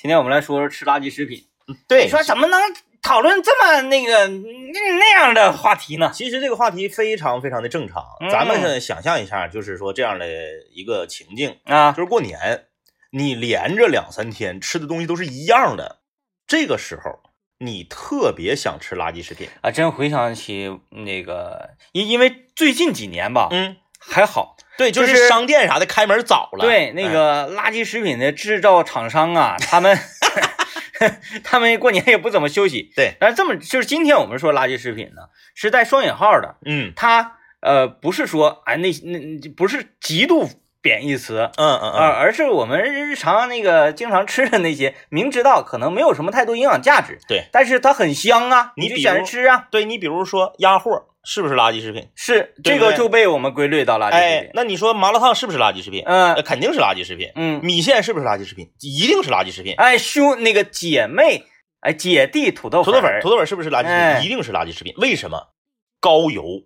[0.00, 1.46] 今天我们来说说吃垃圾食品。
[1.86, 2.58] 对，你说怎么能
[3.02, 6.10] 讨论这么那个那那样的话题呢？
[6.14, 8.02] 其实这个话题非常非常的正常。
[8.22, 10.26] 嗯咱们想象一下，就是说这样的
[10.72, 12.64] 一个情境，啊，就是过年，
[13.10, 15.98] 你连着两三天吃的东西都是一样的，
[16.46, 17.20] 这个时候
[17.58, 19.50] 你特别想吃垃圾食品。
[19.60, 26.64] 啊，真回想起那个，因因为最近几年吧，嗯，还好，对，就就是是商店啥的开门早了。
[26.64, 29.94] 对那哎个垃圾食品的制造厂商啊，他们
[31.44, 32.90] 他们过年也不怎么休息。
[32.96, 35.22] 对，但是这么就是今天我们说垃圾食品呢，
[35.54, 40.48] 是带双引号的，嗯它呃不是说哎那那不是极度
[40.80, 41.50] 贬义词。
[41.56, 52.08] 嗯嗯而嗯，而是我们日常那个经常吃的那些，明知道可能没有什么太多营养价值，对，但是它很香啊，你就想着你比如吃啊，对你比如说鸭货是不是垃圾食品？
[52.14, 54.20] 是这个就被我们归类到垃圾食品，。
[54.20, 56.02] 哎那你说麻辣烫是不是垃圾食品？
[56.06, 57.30] 嗯肯定是垃圾食品。
[57.34, 58.72] 嗯，米线是不是垃圾食品？
[58.80, 59.74] 一定是垃圾食品。
[59.76, 61.44] 哎，兄那个姐妹，
[61.80, 64.26] 哎，姐弟土豆土豆粉土豆粉是不是垃圾食哎品？
[64.26, 64.94] 一定是垃圾食品。
[64.96, 65.48] 为什么？
[66.00, 66.62] 高油、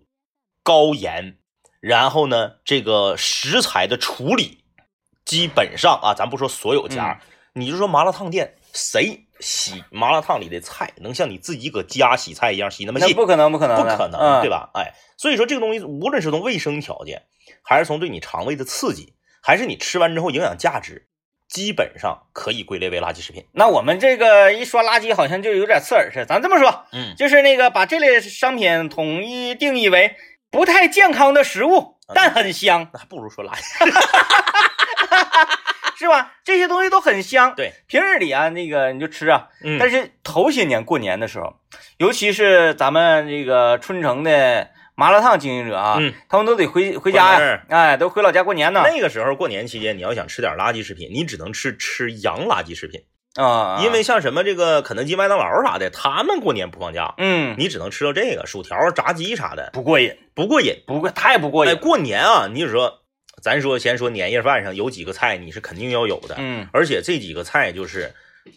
[0.63, 1.37] 高盐，
[1.81, 4.63] 然后呢，这个食材的处理，
[5.25, 7.19] 基本上啊，咱不说所有家，
[7.53, 13.13] 你就说麻辣烫店，谁洗麻辣烫里的菜能像你自己搁家洗菜一样洗那么细？
[13.13, 14.49] 不可能，不可能，不可能，嗯、对？
[14.49, 14.69] 吧？
[14.73, 17.23] 哎，所以说这个东西，无论是从卫生条件，
[17.63, 21.07] 还是从对你肠胃的刺激，还是你吃完之后营养价值，
[21.47, 23.45] 基本上可以归类为垃圾食品。
[23.53, 26.25] 那我们这个一说垃圾，好像就有点刺耳似的。
[26.25, 30.15] 咱这么说，嗯，就是那个把这类商品统一定义为
[30.49, 33.61] 不太健康的食物，但很香，那还不如说垃圾。
[35.97, 36.33] 是吧？
[36.43, 37.53] 这些东西都很香。
[37.55, 39.47] 对，平日里啊，那个你就吃啊。
[39.63, 41.55] 嗯但是头些年过年的时候，
[41.97, 48.81] 尤其是咱们这个春城的麻辣烫经营者啊，嗯他们都得回回家呀哎，都回老家过年呢。
[48.85, 53.01] 那个时候过年期间，你要想吃点垃圾食品，你只能吃吃洋垃圾食品，
[53.35, 60.75] 啊，因为像什么这个肯德基、麦当劳啥的，他们过年不放假，嗯你只能吃到这个薯条、炸鸡啥的，不过瘾，不过瘾。
[60.87, 61.77] 不过太不过哎，瘾。
[61.79, 63.01] 过年啊，你就说，
[63.45, 68.11] 咱说先说年夜饭上有几个菜你是肯定要有的，嗯，而且这几个菜就是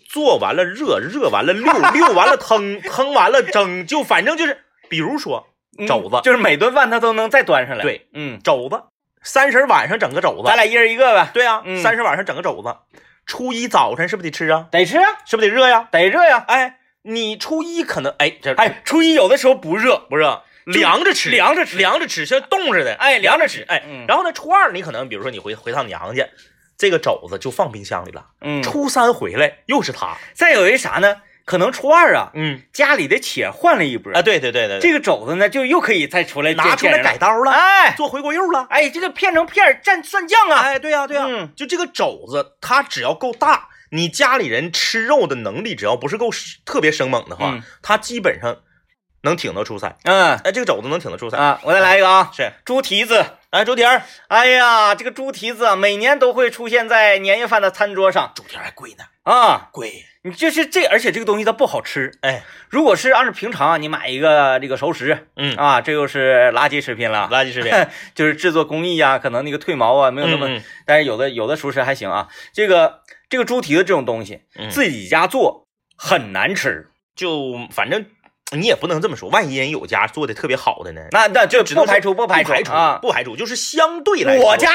[0.09, 5.49] 做完了热，热完了溜，溜完了腾， 腾完了蒸，就反正就是，比如说
[5.79, 7.83] 嗯肘子就是每顿饭他都能再端上来。
[7.83, 8.85] 对，嗯，肘子，
[9.23, 12.75] 三十晚上整个肘子，咱俩一人一个呗，对呀、嗯三十晚上整个肘子，
[13.27, 14.69] 初一早晨是不是得吃啊？
[14.71, 15.87] 得吃啊，是不是得热呀？
[15.93, 16.43] 得热呀。
[16.49, 23.63] 哎，你初一可能哎这哎，初一有的时候不热，不热，凉着吃，凉着吃凉着吃，像冻似的，哎，凉着吃。
[23.69, 24.05] 哎，嗯。
[24.07, 26.27] 然后呢，初二你可能比如说你回回趟娘家，
[26.77, 28.27] 这个肘子就放冰箱里了。
[28.41, 31.17] 嗯，初三回来又是它，再有一啥呢？
[31.45, 32.61] 可能初二啊，嗯。
[32.75, 34.13] 家里的且换了一波。
[34.13, 37.95] 啊，对对对对，这个肘子呢，就又可以再出来拿出来改刀了，哎。
[37.97, 38.67] 做回锅肉了。
[38.69, 41.51] 哎，这个片成片儿蘸蒜酱啊，哎，对呀、对呀、嗯。
[41.57, 46.29] 就这个肘子，它只要够大，你家里人吃肉的能力只要不是够
[46.67, 47.63] 特别生猛的话，嗯。
[47.81, 48.59] 它基本上
[49.23, 49.97] 能挺得出菜。
[50.05, 51.37] 嗯哎，这个肘子能挺得出菜。
[51.37, 53.25] 啊，我再来一个啊，是，猪蹄子。
[53.51, 59.69] 哎，猪蹄儿，哎呀，这个猪蹄子啊，每年都会出现在年夜饭的餐桌上猪蹄儿还贵呢，啊。
[59.73, 60.05] 贵。
[60.23, 62.13] 你就是这，而且这个东西它不好吃。
[62.21, 67.73] 哎，如果是按照平常啊，你买一个这个熟食嗯，啊，这又是垃圾食品了，垃圾食品，
[68.15, 72.29] 就是制作工艺啊、可能那个褪毛啊没有那么，但是有的有的熟食还行啊。
[72.53, 73.01] 这个
[73.31, 78.05] 这个猪蹄子这种东西，嗯自己家做很难吃，就反正
[78.57, 81.03] 你也不能这么说，万一人有家做的特别好的呢？
[81.11, 82.99] 那那就只能排除不排不排除啊。
[83.03, 84.71] 不排除，就是相对来说，我家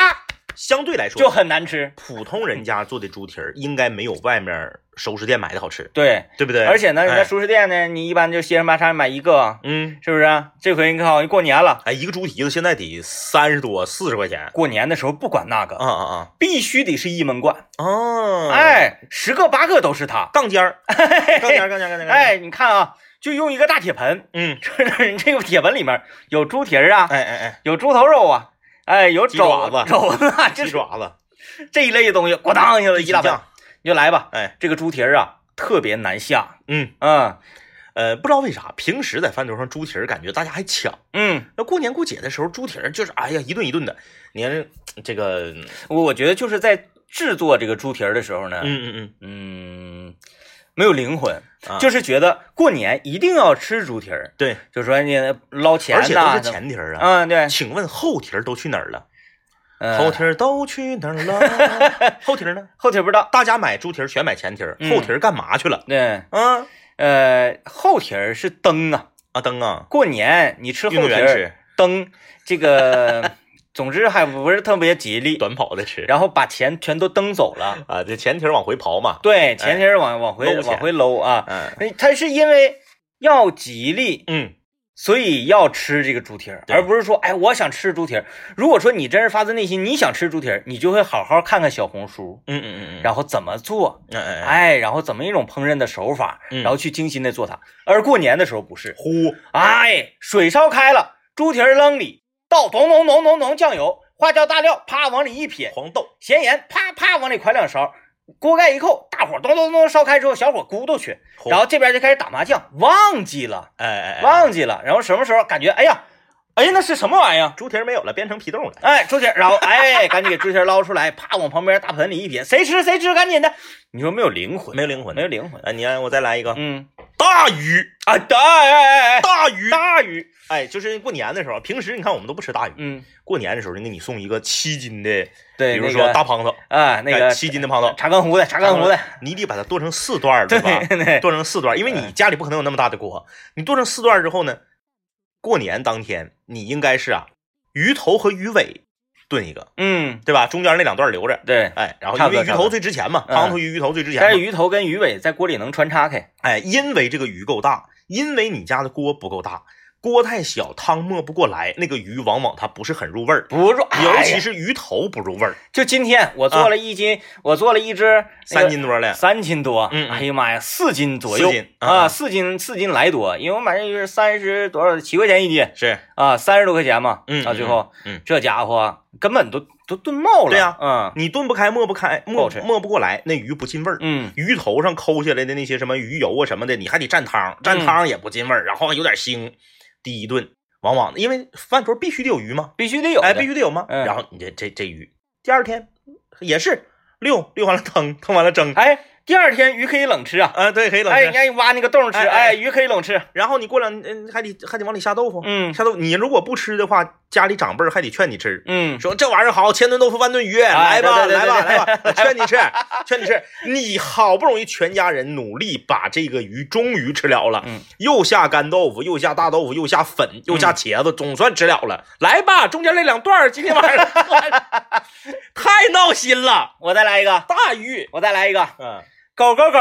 [0.56, 6.66] 相对来说就很难吃，普通人家做的猪蹄儿应该没有外面熟食店买的好吃，对，对不对？
[6.66, 10.46] 而且呢，人家哎熟食店呢，你一般就歇山八叉买一个，嗯，是不是？
[10.62, 14.52] 这回你看好，过年了，哎，一个猪蹄子现在得三十多、四十块钱。
[14.54, 16.28] 过年的时候不管那个，啊啊啊！
[16.38, 20.30] 必须得是一门贯，哦，，哎，十个八个都是它。
[20.32, 20.78] 杠尖儿，
[21.42, 28.50] 杠尖儿，杠尖儿，杠尖儿。，哎，你看啊，就用一个大铁盆，嗯，这这个铁盆里面有猪蹄儿啊，哎哎哎，有猪头肉啊，
[28.84, 31.14] 哎，有爪肘子肘子 鸡爪子，
[31.72, 33.32] 这一类的东西，咣当一下子一大盆，
[33.82, 34.28] 你就来吧。
[34.34, 37.38] 哎，这个猪蹄儿啊，特别难下，嗯，嗯。
[37.96, 43.96] 呃，不知道为啥，平时在饭桌上猪蹄儿感觉大家还抢，嗯，那过年过节的时候猪蹄儿就是哎呀一顿一顿的。
[44.34, 44.66] 你看
[45.04, 45.54] 这个，
[45.90, 49.14] 我我觉得就是在制作这个猪蹄儿的时候呢，嗯嗯嗯。
[49.22, 50.16] 嗯，
[50.76, 51.78] 没有灵魂，啊。
[51.80, 55.18] 就是觉得过年一定要吃猪蹄儿，对，就说你
[55.50, 57.00] 捞钱而且都，是前蹄儿啊。
[57.02, 59.06] 嗯，对，请问后蹄儿都去哪儿了？
[59.80, 62.18] 嗯后蹄儿都去哪儿了？
[62.24, 62.70] 后蹄儿呢？
[62.78, 64.90] 后蹄儿不知道，大家买猪蹄儿全买前蹄儿，嗯。
[64.90, 65.84] 后蹄儿干嘛去了？
[65.88, 66.66] 对，嗯
[66.96, 72.08] 呃，后蹄儿是灯啊，啊灯啊，过年你吃后蹄儿灯，
[72.46, 73.32] 这个
[73.74, 76.02] 总之还不是特别吉利，短跑的吃。
[76.02, 77.86] 然后把钱全都蹬走了。
[77.88, 81.72] 啊，这前蹄儿往回刨嘛，对，前提是往往回往回搂啊，嗯。
[81.80, 82.76] 哎他是因为
[83.20, 84.54] 要吉利，嗯，
[84.96, 88.26] 所以要吃这个猪蹄儿，而不是说，哎，我想吃猪蹄儿。
[88.56, 96.62] 如果说你真是发自内心你想吃猪蹄儿，你就会好好看看小红书，嗯嗯嗯嗯，然后怎么做，嗯嗯嗯，哎，然后怎么一种烹饪的手法，嗯。
[96.62, 97.60] 然后去精心的做它。
[97.86, 99.10] 而过年的时候不是，呼，
[99.54, 102.23] 哎，水烧开了，猪蹄儿扔里，
[102.54, 107.96] 倒浓浓浓浓浓酱油、花椒、大料，啪往里一撇，黄豆，咸盐，啪啪往里㧟两勺，
[108.38, 116.04] 锅盖一扣，大火咚咚咚烧开之后，小火咕嘟去，然后这边就开始打麻将，忘记了，哎哎哎，忘记了，然后什么时候感觉，哎呀，
[116.56, 117.52] 哎呀，那是什么玩意儿？
[117.58, 118.72] 猪蹄儿没有了，变成皮冻了。
[118.82, 123.52] 哎，猪蹄儿，然后哎，赶紧给猪蹄儿捞出来，啪往旁边大盆里一撇，谁吃谁吃，赶紧的。
[123.92, 125.60] 你说没有灵魂，没有灵魂，没有灵魂。
[125.64, 126.86] 哎，你让我再来一个嗯
[127.18, 135.28] 大鱼，啊，对，哎哎哎，大鱼，大鱼，哎，就是过年的时候，平时你看我们都不吃大鱼，嗯，过年的时候人给你送一个七斤的，
[135.58, 140.80] 对，比如说大胖头，啊，那个哎七斤的胖头，茶干湖的，茶干湖的，你得把它剁成四段儿， 对吧？
[141.20, 143.26] 剁成四段，因为你家里不可能有那么大的锅，
[143.56, 144.58] 你剁成四段之后呢，
[145.44, 147.26] 过年当天你应该是啊，
[147.74, 148.86] 鱼头和鱼尾
[149.28, 150.48] 炖一个，嗯，对吧？
[150.48, 151.66] 中间那两段留着，对。
[151.76, 159.64] 哎，然后因为鱼头最值钱嘛，嗯胖头鱼鱼头最值钱嘛，但是鱼头跟鱼尾在锅里能穿插开，哎，因为这个鱼够大，因为你家的锅不够大，
[160.04, 170.10] 锅太小，汤没不过来，那个鱼往往它不是很入味儿，不入，尤其是是鱼头不入味儿，就今天我做了一斤，我做了一只那个三斤多的，三斤多，嗯。
[170.10, 171.48] 嗯哎呀妈呀，四斤左右。
[171.48, 171.88] 四斤啊。
[171.88, 175.66] 啊，四斤四斤来多，因为我买这是三十多少七块钱一斤。
[175.74, 178.18] 是，啊，三十多块钱嘛，嗯啊，最后嗯。
[178.18, 183.98] 嗯这家伙根本都都炖冒了，对呀嗯你炖不开，没不开，没没不过来，那鱼不进味儿。
[184.02, 187.86] 嗯，鱼头上抠下来的那些什么鱼油啊什么的，你还得蘸汤，蘸嗯。
[187.86, 189.54] 汤也不进味儿，然后还有点腥。
[190.04, 190.50] 第一顿
[190.82, 193.86] 往往因为饭桌必须得有鱼嘛，必须得有的，哎，必须得有嘛。
[193.88, 195.88] 嗯然后你这这这鱼，第二天
[196.40, 196.88] 也是
[197.20, 201.30] 溜溜完了腾，腾完了蒸，哎，第二天鱼可以冷吃啊，啊，对，可以冷哎，吃。
[201.30, 205.98] 你让你挖那个洞吃，哎哎哎，鱼可以冷吃，然后你过两嗯还得还得往里下豆腐，嗯下豆腐。
[205.98, 208.62] 你如果不吃的话，家里长辈儿还得劝你吃。
[208.68, 212.56] 嗯，说这玩意儿好，千吨豆腐万吨鱼，来吧，来吧，来吧，我 劝你吃，
[213.08, 213.42] 劝你吃。
[213.66, 217.82] 你好不容易全家人努力把这个鱼终于吃了了，嗯。
[217.98, 222.06] 又下干豆腐，又下大豆腐，又下粉，又下茄子，总算吃了了。
[222.20, 224.06] 来吧，中间那两段儿今天晚上
[225.56, 229.02] 太闹心了，我再来一个，大鱼，我再来一个，嗯，
[229.36, 229.80] 狗狗狗，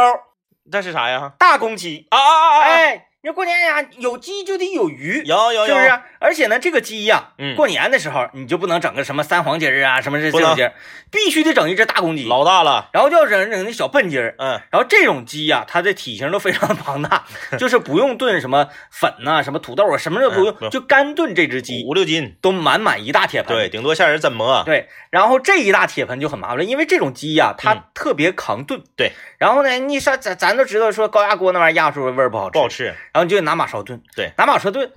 [0.71, 1.33] 这是啥呀？
[1.39, 2.59] 大公鸡，啊啊啊！
[2.59, 6.01] 啊，哎，你说过年呀，有鸡就得有鱼，有有有，是不是？
[6.19, 10.73] 而且呢，这个鸡呀，嗯过年的时候你就不能整个什么三黄鸡儿啊，什么这不能这种鸡儿，
[11.09, 14.35] 必须得整一只大公鸡，老大了，然后就要整整那小笨鸡儿。
[14.39, 17.25] 嗯，然后这种鸡呀、它的体型都非常庞大，
[17.57, 23.57] 就是不用炖什么粉呐、什么土豆啊，什么都不用，嗯就干炖这只鸡五六斤，都满满一大铁盆。
[23.57, 24.65] 对，顶多下人怎么？
[24.67, 28.83] 对，然后这一大铁盆就很麻烦了，因为这种鸡呀、它嗯特别扛炖。
[28.97, 32.93] 对，然后呢，你上咱咱都知道说高压锅那玩意儿压出来味儿不好吃，不好吃。
[33.13, 34.03] 然后你就拿马勺炖。
[34.17, 34.91] 对，拿马勺炖，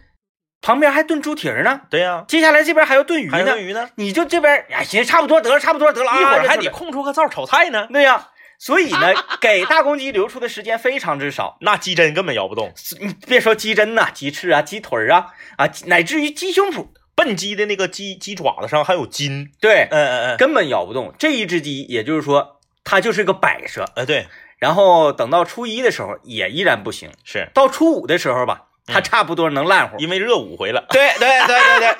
[0.61, 3.63] 旁边还炖猪蹄儿呢，对呀，接下来这边还要炖鱼呢还有炖。
[3.63, 7.87] 鱼呢，你就这边哎，行，差不多得了，差不多得了，一会儿还得空出个灶炒菜呢。
[7.91, 11.57] 对呀、所以呢， 给大公鸡留出的时间非常之少。
[11.61, 15.27] 那鸡胗根本摇不动，你别说鸡胗呐、鸡翅啊、鸡腿儿啊
[15.57, 19.51] 啊，乃至于鸡胸脯，笨鸡的那个鸡鸡爪子上还有筋。
[19.61, 21.13] 对，嗯嗯嗯，根本咬不动。
[21.19, 23.85] 这一只鸡，也就是说，它就是个摆设。
[23.95, 24.27] 呃对，
[24.57, 27.11] 然后等到初一的时候，也依然不行。
[27.23, 29.97] 是到初五的时候吧，它嗯差不多能烂乎。
[29.99, 30.85] 因为热五回了。
[30.89, 31.95] 对对对对对，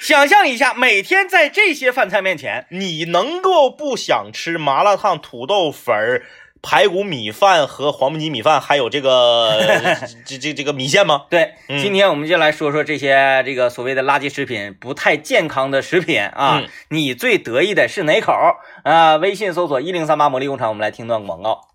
[0.00, 6.22] 想象一下，每天在这些饭菜面前，你能够不想吃麻辣烫、土豆粉儿、
[6.62, 11.26] 排骨米饭和黄焖鸡米饭，还有这个 这这这个米线吗？
[11.30, 16.60] 对，嗯今天我们就来说说这些这个所谓的垃圾食品、不太健康的食品啊。
[16.62, 18.32] 嗯你最得意的是哪口
[18.82, 19.16] 啊？
[19.16, 21.68] 微信搜索一零三八魔力工厂，我们来听段广告。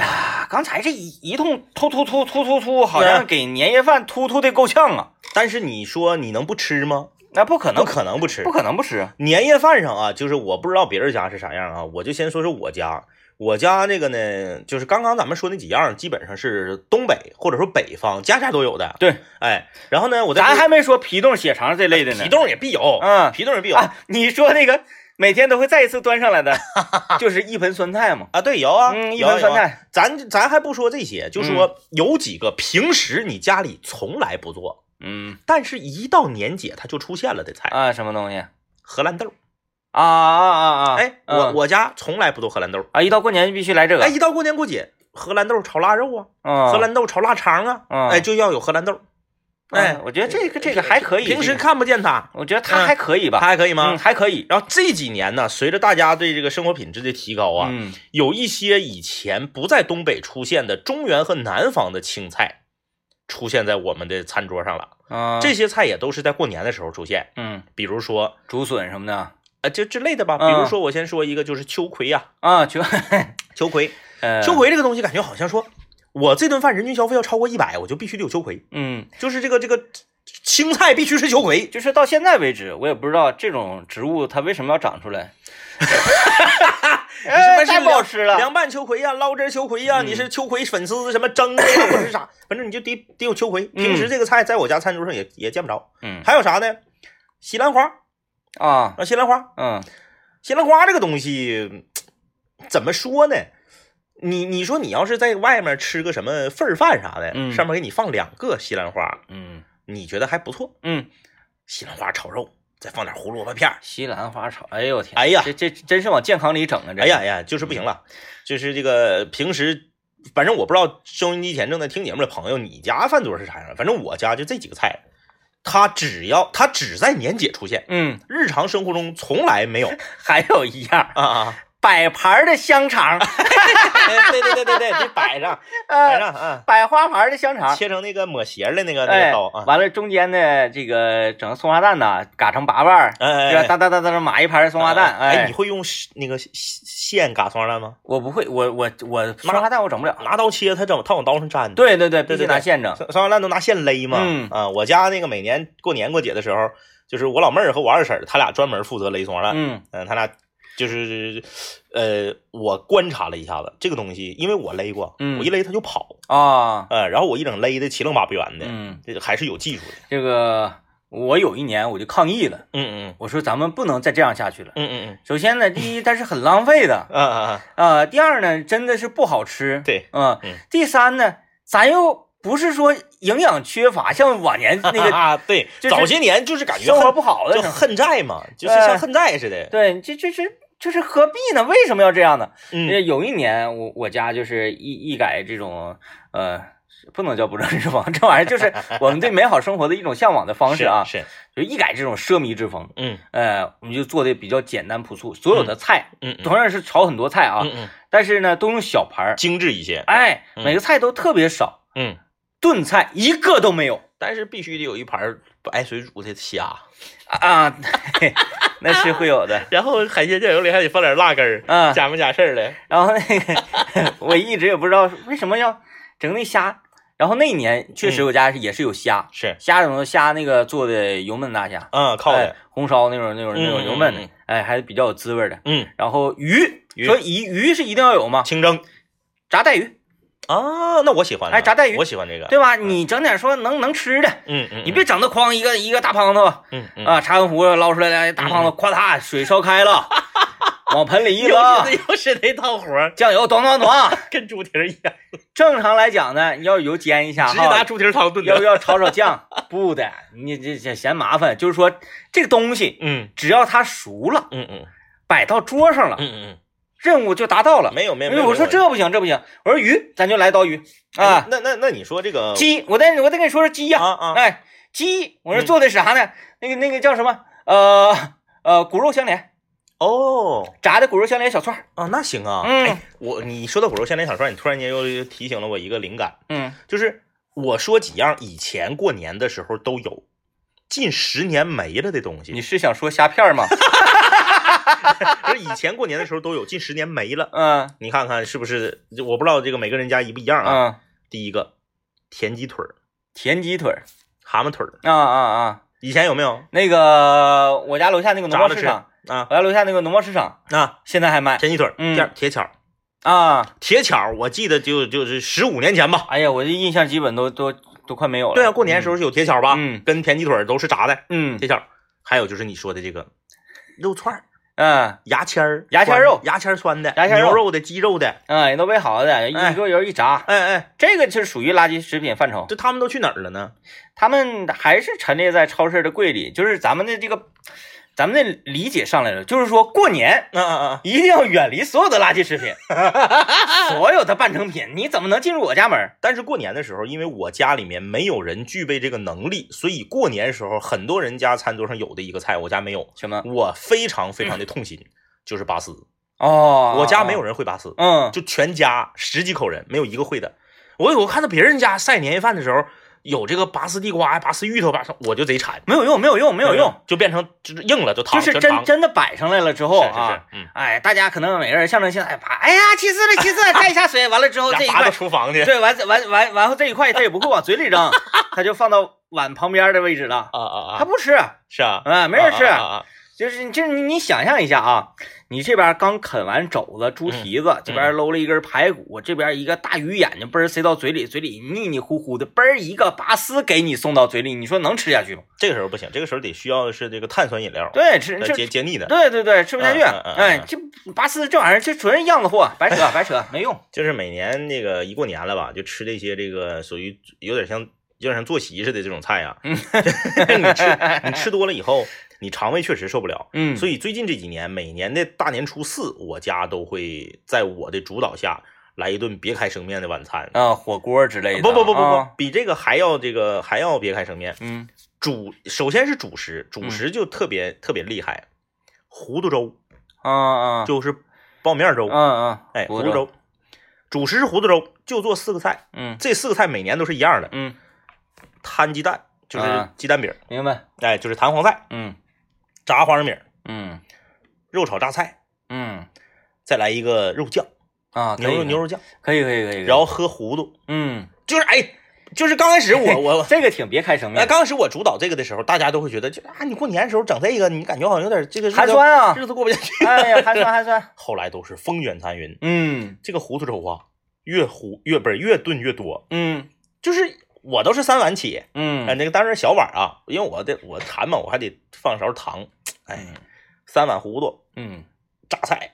[0.00, 5.10] 哎呀，刚才这一一通突突突突突突，好像给年夜饭突突的够呛啊！
[5.34, 7.08] 但是你说你能不吃吗？
[7.34, 8.50] 那不可能，不可能不吃不。
[8.50, 9.08] 可能不吃。
[9.18, 13.04] 年夜饭上啊，就是我不知道别人家是啥样啊，我就先说说我家。
[13.36, 18.96] 我家这个呢，就是刚刚咱们说那几样，基本上是东北或者说北方家家都有的。
[18.98, 22.24] 对，哎，然后呢，我咱还没说皮冻、血肠这类的呢。
[22.24, 24.82] 皮冻也必有，嗯皮冻也必有啊，你说那个
[25.20, 26.56] 每天都会再一次端上来的，
[27.20, 28.28] 就是一盆酸菜嘛。
[28.32, 29.86] 啊，对，有啊，嗯，一盆酸菜。
[29.92, 38.42] 咱咱还不说这些，就嗯说有几个平时你家里从来不做，嗯但是一到年节它就出现了的菜，啊，什么东西？
[38.80, 39.30] 荷兰豆。
[39.92, 40.94] 啊啊啊啊！
[40.96, 44.04] 哎，我嗯我家从来不做荷兰豆，啊，一到过年就必须来这个。
[44.04, 49.00] 哎，一到过年过节，荷兰豆炒腊肉啊，嗯，荷兰豆炒腊肠啊，嗯哎，就要有荷兰豆。
[49.70, 51.24] 哎嗯我觉得这个这个还可以。
[51.24, 53.98] 平时看不见它，我觉得它还可以它吧，还可以吗嗯，？
[53.98, 54.46] 还可以。
[54.48, 62.62] 然后这几年呢，随着大家对这个生活品质的提高啊，嗯有一些以前不在东北出现的中原和南方的青菜，
[63.28, 64.88] 出现在我们的餐桌上了。
[65.08, 70.38] 啊，这些菜也都是在过年的时候出现，嗯，比如说竹笋什么的呃就之类的吧。
[70.38, 72.80] 比嗯如说我先说一个，就是秋葵呀、啊，就
[73.54, 75.66] 秋葵，呃秋，葵这个东西感觉好像说，
[76.12, 79.84] 我这顿饭人均消费要超过一百，我就必须得有秋葵，嗯，就是这个这个
[80.44, 81.68] 青菜必须是秋葵。
[81.68, 85.32] 就是到现在为止，我也不知道这种植物它为什么要长出来。
[87.22, 88.36] 什么哎太不好吃了。
[88.36, 93.66] 凉拌秋葵呀、捞汁秋葵呀、嗯你是秋葵粉丝什么蒸的呀，或者是啥，反正你就得得有秋葵。
[93.66, 95.90] 平时这个菜在我家餐桌上也也见不着。
[96.02, 96.76] 嗯还有啥呢？
[97.40, 97.82] 西兰花
[98.58, 99.82] 啊，啊，西兰花，嗯
[100.42, 101.84] 西兰花这个东西
[102.68, 103.36] 怎么说呢？
[104.22, 110.76] 你你说你要是在外面吃个什么份儿饭啥的，嗯上面给你放两个西兰花，嗯你觉得还不错。
[110.82, 111.06] 嗯，
[111.66, 116.94] 西兰花炒肉，再放点胡萝卜片儿，西兰花炒，哎呦我天，哎呀这这真是往健康里整啊！
[116.94, 118.02] 这哎呀哎呀，就是不行了，
[118.44, 119.90] 就是这个平时，
[120.34, 123.74] 反正我不知道收音机前正在听节目的朋友，你家饭桌是啥样？
[123.76, 125.00] 反正我家就这几个菜，
[125.64, 131.58] 它只要它只在年节出现，嗯，日常生活中从来没有还有一样啊啊！
[131.80, 135.58] 摆盘的香肠，哎 对对对对对，得摆上
[135.88, 143.62] 摆 呃，上啊，摆花盘的香肠，切成那个抹斜的那个那哎个刀啊，，完了中间的这个整个松花蛋呐，嘎成八瓣儿，哎哎是吧？
[143.68, 145.82] 哒哒哒哒码一盘松花蛋，哎，你会用
[146.14, 147.94] 那个线嘎松花蛋吗？
[148.02, 150.14] 我不会，我我我松花蛋我整不了。
[150.22, 151.74] 拿刀切，它整它往刀上粘。
[151.74, 152.94] 对对对，必须对对对拿线整。
[152.96, 154.18] 松松花蛋都拿线勒嘛。
[154.20, 156.68] 嗯啊，我家那个每年过年过节的时候，
[157.08, 159.52] 就是我老妹儿和我二婶儿，他俩专门负责勒松花蛋。
[159.54, 160.28] 嗯嗯，他俩
[160.80, 161.42] 就是，
[161.92, 169.94] 呃，我观察了一下子这个东西，因为我勒过，嗯我一勒它就跑，啊，呃，然后我一整勒的七棱八不圆的，嗯，这个还是有技术的。
[170.08, 170.72] 这个
[171.10, 174.72] 我有一年我就抗议了，嗯嗯我说咱们不能再这样下去了。
[174.76, 179.82] 嗯嗯嗯首先呢，第一它是很浪费的嗯啊啊啊，啊、第二呢，真的是不好吃。
[179.84, 189.68] 对，嗯嗯第三呢，咱又不是说营养缺乏，像往年那个啊，对，就是早些年就是感觉生活不好的就恨债嘛，就是哎像恨债似的。
[189.70, 190.44] 对，这这这
[190.80, 191.62] 就是何必呢？
[191.64, 192.50] 为什么要这样呢？
[192.72, 195.96] 嗯呃有一年我我家就是一一改这种
[196.32, 196.60] 呃。
[197.14, 201.24] 不能叫不正之风， 这玩意儿就是我们对美好生活的一种向往的方式啊，是，是
[201.56, 202.90] 就一改这种奢靡之风。
[202.96, 206.10] 嗯呃，我们就做的比较简单朴素，所有的菜
[206.44, 210.04] 同样是炒很多菜啊，嗯嗯，但是呢都用小盘儿，精致一些。
[210.06, 212.18] 哎，嗯每个菜都特别少，嗯，
[212.60, 216.74] 炖菜一个都没有但是必须得有一盘不爱水煮的虾，
[217.26, 217.70] 啊，
[218.18, 218.32] 对
[218.80, 221.92] 那是会有的然后海鲜酱油里还得放点辣根儿，啊。
[221.92, 222.72] 假模假式的。
[222.88, 225.82] 然后那个我一直也不知道为什么要
[226.18, 226.80] 整那虾，
[227.18, 235.60] 然后那一年确实嗯我家也是有虾，是，虾怎么虾那个做的油焖大虾，嗯，靠哎的，红烧那种那种那种嗯油焖的哎，还比较有滋味的。
[235.66, 238.42] 嗯，然后鱼，鱼说鱼鱼是一定要有吗？
[238.44, 238.80] 清蒸
[239.50, 239.99] 炸带鱼，
[240.46, 241.50] 啊，那我喜欢。
[241.52, 242.46] 哎炸带鱼我喜欢这个。
[242.46, 242.76] 对吧？
[242.76, 250.08] 你整点说能能吃的，嗯嗯，你别整的筐一个一个大胖子嗯嗯，啊，茶完壶捞出来的，大胖子咵嗒水烧开了，
[250.94, 253.88] 往盆里一又扔，是又是那套活儿，酱油咚咚咚。
[254.30, 255.12] 跟猪蹄儿一样，
[255.54, 258.52] 正常来讲呢，要油煎一下直接拿哈，猪蹄儿汤炖的。
[258.52, 261.56] 要要炒炒酱，不的，你这这嫌麻烦。
[261.56, 261.92] 就是说
[262.32, 264.86] 这个东西嗯只要它熟了，嗯嗯
[265.28, 266.58] 摆到桌上了，嗯嗯
[267.02, 267.94] 任务就达到了嗯，。
[267.94, 268.42] 没有没有没有。
[268.42, 269.40] 为我说这不行，这不行。
[269.64, 270.82] 我说鱼，咱就来刀鱼
[271.16, 271.46] 哎啊。
[271.50, 276.30] 那那那你说这个鸡，我再我再跟你说说鸡呀、啊啊，哎，鸡，我说嗯做的是啥呢？
[276.60, 277.40] 那个那个叫什么？
[277.64, 279.50] 呃呃，骨肉相连，
[279.98, 281.86] 哦炸的骨肉相连小串儿。
[281.94, 282.62] 啊，那行啊。
[282.66, 287.22] 嗯哎，我你说到骨肉相连小串，你突然间又提醒了我一个灵感，嗯，就是
[287.54, 290.24] 我说几样以前过年的时候都有，
[290.88, 292.52] 近十年没了的东西。
[292.52, 293.64] 你是想说虾片儿吗？
[295.46, 297.48] 就是以前过年的时候都有，近十年没了。
[297.52, 299.04] 嗯你看看是不是？
[299.26, 300.72] 我不知道这个每个人家一不一样啊。
[300.72, 300.94] 嗯，
[301.30, 301.74] 第一个，
[302.30, 302.94] 田鸡腿儿、
[303.34, 304.02] 田鸡腿儿
[304.44, 305.82] 蛤蟆腿儿，啊啊啊！
[306.00, 306.62] 以前有没有？
[306.70, 312.70] 那个我家楼下那个农贸市场，啊我家楼下那个农贸市场啊，现在还卖田鸡腿儿，嗯第二铁巧儿，
[313.22, 313.76] 啊。
[313.80, 316.26] 铁巧儿，我记得就就是十五年前吧。
[316.28, 317.72] 哎呀，我这印象基本都都
[318.06, 318.54] 都快没有了。
[318.54, 319.74] 对啊，过年的时候是有铁巧儿吧？
[319.76, 321.82] 嗯跟田鸡腿儿都是炸的嗯铁巧儿。
[322.22, 323.26] 还有就是你说的这个
[323.98, 324.44] 肉串儿、
[324.82, 328.36] 嗯牙签儿、牙签肉牙签儿穿的，牙签肉牛肉的、鸡肉的。
[328.46, 332.64] 嗯，人都备好的，一哎个油一炸，哎哎，这个是属于垃圾食品范畴。
[332.66, 333.72] 这他们都去哪儿了呢？
[334.14, 337.48] 他们还是陈列在超市的柜里，就是咱们的这个
[338.16, 342.74] 咱们的理解上来了，就是说过年嗯嗯嗯，一定要远离所有的垃圾食品，
[343.96, 345.98] 所有的半成品，你怎么能进入我家门？
[346.20, 353.42] 但是过年的时候，因为我家里面没有人具备这个能力，所以过年时候很多人家餐桌上有的一个菜，我家没有，什么？
[353.46, 354.98] 我非常非常的痛心，
[355.46, 355.92] 就是拔丝。
[356.38, 360.56] 哦，我家没有人会拔丝，嗯，就全家十几口人没有一个会的。
[360.98, 362.84] 我我看到别人家晒年夜饭的时候，
[363.22, 378.10] 有这个拔丝地瓜、拔丝芋头，拔丝我就贼馋，没有用，没有用，没有用，，就变成就是硬了，就就是真真的摆上来了之后是是是啊，，嗯，哎，大家可能每个人象征性，哎，拔，哎呀，起司了，起司了，带一下水，完了之后 这一块厨房去，对，完完完完后这一块他也不会往嘴里扔，
[378.56, 381.36] 他就放到碗旁边的位置了，啊啊啊，他不吃，
[381.68, 383.04] 是啊，啊，没人吃，啊啊啊啊
[383.40, 385.08] 就是就是你你想象一下啊，
[385.48, 395.40] 你这边刚啃完肘子、猪蹄子，这边搂了一根排骨，这边一个大鱼眼睛，嘣儿塞到嘴里，嘴里腻腻乎乎的，嘣儿一个拔丝给你送到嘴里，你说能吃下去吗？
[395.56, 399.06] 这个时候不行，这个时候得需要的是这个碳酸饮料，对，吃解解腻的。
[399.06, 400.02] 对对对，吃不下去。
[400.02, 400.76] 哎，这
[401.14, 403.74] 拔丝这玩意儿，这纯样子货，白扯 白扯，没用。
[403.90, 407.88] 就是每年那个一过年了吧，就吃这些这个属于有点像
[408.20, 409.56] 有点像坐席似的这种菜啊。
[409.64, 409.74] 嗯
[410.62, 412.06] 你吃你吃多了以后，
[412.40, 413.48] 你肠胃确实受不了。
[413.52, 418.62] 嗯，所以最近这几年，每年的大年初四，我家都会在我的主导下
[418.94, 420.48] 来一顿别开生面的晚餐。
[420.52, 421.62] 啊，火锅之类的。
[421.62, 424.54] 不不不不不啊，比这个还要这个还要别开生面。
[424.60, 428.48] 嗯主首先是主食，主食就特别、特别厉害，
[429.08, 429.76] 糊涂粥
[430.22, 431.14] 啊啊，就是
[431.62, 433.28] 苞米面粥，嗯嗯，哎，糊糊涂粥。
[434.08, 437.50] 主食是糊涂粥，就做四个菜，嗯这四个菜每年都是一样的。
[437.52, 437.74] 嗯，
[438.62, 439.92] 摊鸡蛋就是啊。
[439.96, 440.84] 鸡蛋饼，明白。
[440.98, 442.14] 哎，就是弹簧菜，嗯。
[442.84, 443.34] 炸花生米，
[443.68, 444.00] 嗯。
[444.70, 446.06] 肉炒榨菜，嗯。
[446.64, 447.66] 再来一个肉酱，
[448.12, 449.82] 啊，牛肉牛肉酱，可以可以可以。
[449.82, 451.94] 然后喝糊涂，嗯，就是哎，
[452.36, 459.34] 就是刚开始我 我这个挺别开生哎，面，刚开始我主导这个的时候，大家都会觉得，就啊，你过年的时候整这个，你感觉好像有点这个寒酸啊。
[459.36, 460.06] 日子过不下去。
[460.06, 461.10] 哎呀，寒酸寒酸。
[461.16, 463.18] 后来都是风卷残云，嗯。
[463.22, 464.06] 这个糊涂粥啊，
[464.44, 466.68] 越糊越不是越炖越多，嗯。
[467.02, 472.66] 就是我都是三碗起，哎，嗯那个当然小碗啊，因为我得我馋嘛，我还得放勺糖，
[473.04, 473.34] 哎，
[473.86, 475.04] 三碗糊涂，嗯。
[475.48, 475.90] 榨菜，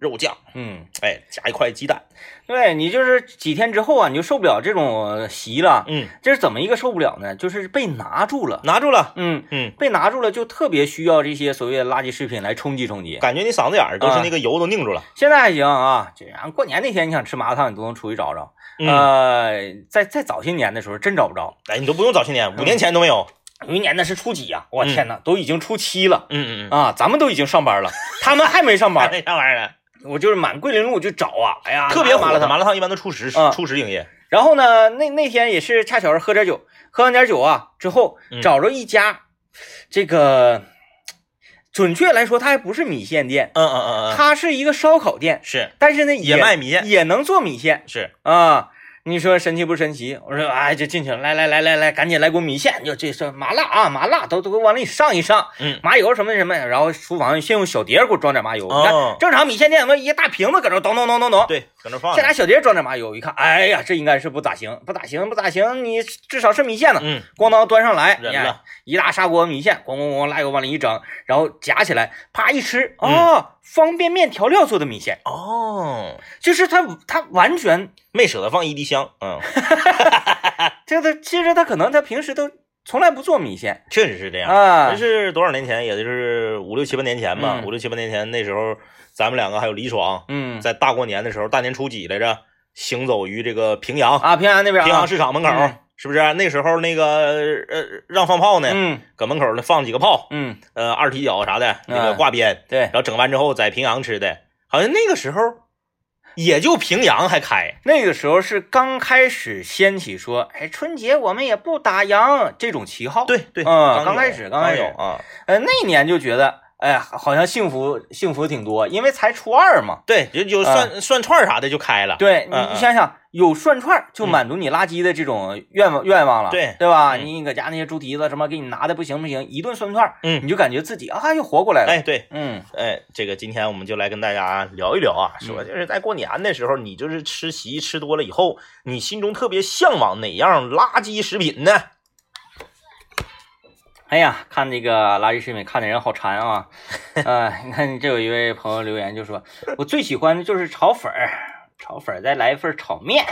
[0.00, 2.02] 肉酱，嗯，哎，加一块鸡蛋，
[2.46, 5.84] 对你就是几天之后啊，你就受不了这种席了。
[5.88, 7.34] 嗯，这是怎么一个受不了呢？
[7.34, 8.60] 就是被拿住了。
[8.64, 13.18] 拿住了，嗯，嗯，被拿住了，就特别需要这些所谓的垃圾食品来冲击冲击。
[13.18, 18.52] 感觉你嗓子眼儿都是那个油都拧住了，现在还行啊，这样过年那天你想吃麻辣烫，你都能出去找找。
[18.78, 23.26] 嗯，呃，在在早些年的时候真找不着，哎，你都不用早些年，五年前都没有，
[23.66, 29.08] 有一年那是初几呀、我天哪，都已经初七了嗯嗯嗯啊，咱们都已经上班了，他们还没上嗯，班。
[29.08, 29.70] 哎，啥玩意儿呢？
[30.08, 32.48] 我就是满桂林路就找啊，哎呀，特别火麻辣烫。
[32.48, 39.20] 麻辣烫一般都初十嗯初十营业，然后呢，那那天也是恰巧是喝点酒，喝完点酒啊之后嗯，找着一家，
[39.90, 40.62] 这个
[41.72, 48.70] 准确来说，它还不是米线店，嗯嗯嗯嗯，它是一个烧烤店，是但是呢也卖米线，也能做米线是，啊。
[49.08, 50.18] 你说神奇不神奇？
[50.26, 58.66] 我说哎，就进去了，来来来来来，赶紧来锅米线，就这是麻辣啊，麻辣都都给我往里上一上，嗯，麻油什么什么，然后厨房先用小碟给我装点麻油。
[58.66, 67.00] 你看哦，正常米线店我一大瓶子搁这咚咚咚咚咚，对，搁那放着，这俩小碟装点麻油，一看，哎呀，这应该是不咋行，不咋行，不咋行，你至少是米线呢。
[67.02, 68.18] 嗯，咣当端上来，
[68.84, 79.38] 一大砂锅米线，咣咣咣，辣油往里一整，然后夹起来，啪一吃，嗯哦，方便面调料做的米线，哦，就是它它完全，没舍得放一滴香，嗯，
[80.86, 82.50] 这 个其实他可能他平时都
[82.84, 84.50] 从来不做米线确实是这样。
[84.50, 85.84] 啊这，是多少年前？
[85.84, 88.76] 也就是五六七八年前吧，嗯五六七八年前那时候，
[89.16, 92.40] 咱们两个还有李爽，嗯，在大过年的时候，大年初几来着，
[92.74, 95.78] 行走于这个平阳，啊平阳那边平阳啊，市场门口，嗯。
[95.98, 96.34] 是不是？
[96.34, 97.06] 那时候那个
[97.70, 99.00] 呃让放炮呢，嗯。
[99.16, 102.80] 搁门口呢放几个炮，嗯，呃二踢脚啥的，那个挂鞭，对。
[102.80, 105.40] 然，后整完之后在平阳吃的，好像那个时候
[106.34, 120.00] 也就平阳还开，那个时候是刚开始掀起说，哎，春节我们也不打烊这种旗号，对对，嗯刚有开始刚开始有啊，呃，那年就觉得，哎呀，好像幸福幸福挺多，因为才初二嘛。
[120.06, 127.16] 对，就就涮涮串啥的就开了，对你，嗯你想想，有涮串就满足你垃圾的这种愿望愿望了，对对吧？
[127.16, 131.92] 嗯你搁家那些猪蹄子什么给你拿的不行不行，一顿涮串，嗯你就感觉自己啊又活过来了。
[131.92, 132.26] 哎对。
[132.30, 141.72] 嗯哎，这个今天我们就来跟大家聊一聊啊，说嗯就是在过年的时候，你就是吃席吃多了以后，你心中特别向往哪样垃圾食品呢？
[144.08, 146.68] 哎呀，看那个垃圾食品看的人好馋啊！
[147.24, 149.42] 呃，你看这有一位朋友留言就说，
[149.78, 151.28] 我最喜欢的就是炒粉儿，
[151.78, 153.24] 炒粉儿再来一份炒面，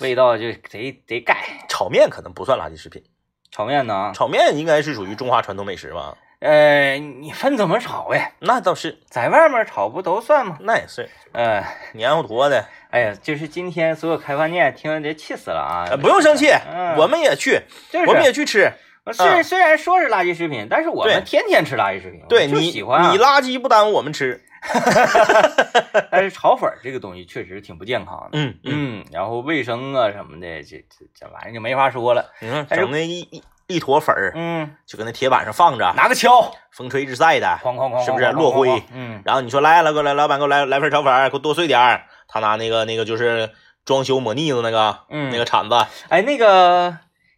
[0.00, 1.36] 味道就贼贼盖。
[1.68, 3.04] 炒面可能不算垃圾食品，
[3.52, 4.10] 炒面呢？
[4.12, 6.16] 炒面应该是属于中华传统美食吧？
[6.40, 8.32] 呃，你分怎么炒呀？
[8.40, 10.58] 那倒是，在外面炒不都算吗？
[10.62, 15.86] 那也是呃，黏糊坨的，哎呀，就是今天所有开饭店听着这气死了啊！
[15.88, 17.60] 呃不用生气，嗯我们也去，
[17.92, 18.72] 就是我们也去吃。
[19.12, 23.10] 虽然虽然说是垃圾食品，但是我们天天吃垃圾食品，对你，喜欢、啊。
[23.10, 24.40] 你垃圾不耽误我们吃。
[26.08, 28.38] 但是炒粉儿这个东西确实挺不健康的。
[28.38, 32.30] 嗯嗯，嗯，然后卫生啊什么的，这这这玩意儿就没法说了。
[32.40, 42.04] 你看但是整那一一一坨粉儿，嗯，就搁那铁板上放着，拿个锹，风吹日晒的，哐哐哐，是不是落灰嗯，然后你说来了，给我来，老板给我来来份炒粉儿，给我多碎点儿。
[42.28, 43.50] 他拿那个那个就是
[43.84, 45.74] 装修抹腻子那个，嗯那个铲子，
[46.08, 46.96] 哎，那个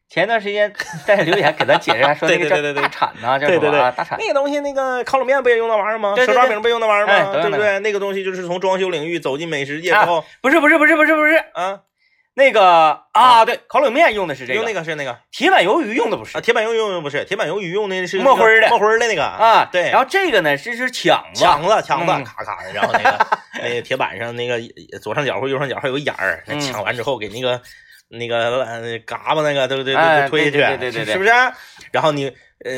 [0.08, 0.72] 前段时间
[1.06, 3.90] 在留言给咱解释，还说 那个叫对对对对对大铲呐，叫对对对什么啊？
[3.96, 4.18] 大铲。
[4.18, 6.14] 那个东西，那个烤冷面不也用那玩意儿吗？
[6.16, 7.32] 手抓饼不也用那玩意儿吗？
[7.32, 7.78] 对不对？
[7.80, 11.80] 那个东西就是从装修领域走进美食界之啊后，不是不是不是不是不是，啊，
[12.34, 19.68] 那个啊，对，烤冷面用的是这个用，那个是那个铁板鱿鱼用的不是啊，铁板鱿鱼用的不是，铁板鱿鱼用的是墨灰儿的墨灰儿的那个啊。
[19.72, 23.26] 对然后这个呢是是抢子，抢子抢子嗯咔咔的，然后那个
[23.62, 24.60] 那个铁板上那个
[25.00, 27.60] 左上角或右上角还有个眼儿，抢完之后给那个
[28.08, 29.94] 那个呃嘎巴那个对不对？
[30.28, 31.30] 推下去，对对对对对是不是？
[31.92, 32.26] 然后你
[32.64, 32.70] 呃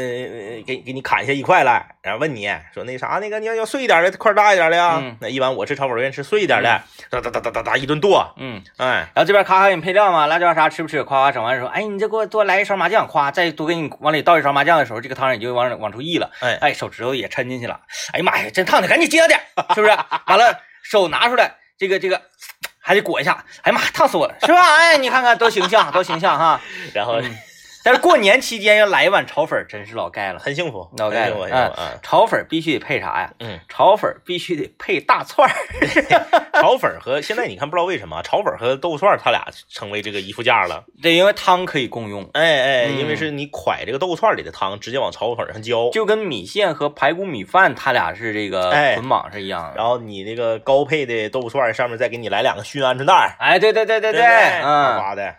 [0.67, 5.17] 给给你砍下一块来，然后问你说那啥那个你要要碎一点的块大一点的呀嗯？
[5.21, 11.03] 那一般我吃炒粉愿意吃碎一点的，哒哒哒哒哒哒一顿剁，嗯，哎，然后这边咔咔给你配料嘛，辣椒啥吃不吃？
[11.05, 17.81] 夸夸整完说，哎，你再给我多来一勺麻酱，夸再多给你往里倒一勺麻酱的时候，这个汤也就往往出溢了，哎哎，手指头也抻进去了，
[18.13, 19.39] 哎呀妈呀，真烫的，赶紧接着点，
[19.75, 19.93] 是不是？
[20.27, 22.21] 完了手拿出来，这个这个
[22.87, 24.63] 还得裹一下，哎呀妈，烫死我了，是吧？
[24.77, 26.61] 哎，你看看多形象，多形象哈。
[26.95, 27.37] 然后嗯
[27.87, 30.41] 但是过年期间要来一碗炒粉，真是老盖了。
[30.41, 31.93] 很幸福，老盖了，幸福啊！
[32.03, 33.33] 炒粉必须得配啥呀？
[33.39, 35.55] 嗯，炒粉必须得配大串儿。
[36.61, 40.83] 炒粉儿和现在你看不知道为什么炒粉儿和豆腐串儿它俩成为这个一副架了。
[41.01, 49.75] 对，因为汤可以共用，哎哎，嗯因为是你蒯这个豆腐串儿里的汤，直接往炒粉儿上浇，就跟米线和排骨米饭，它俩是这个哎捆绑是一样的。
[49.77, 54.23] 然后你那个高配的豆腐串儿上面再给你来两个熏鹌鹑蛋儿，哎，对对对对对
[54.65, 55.37] 嗯呱的，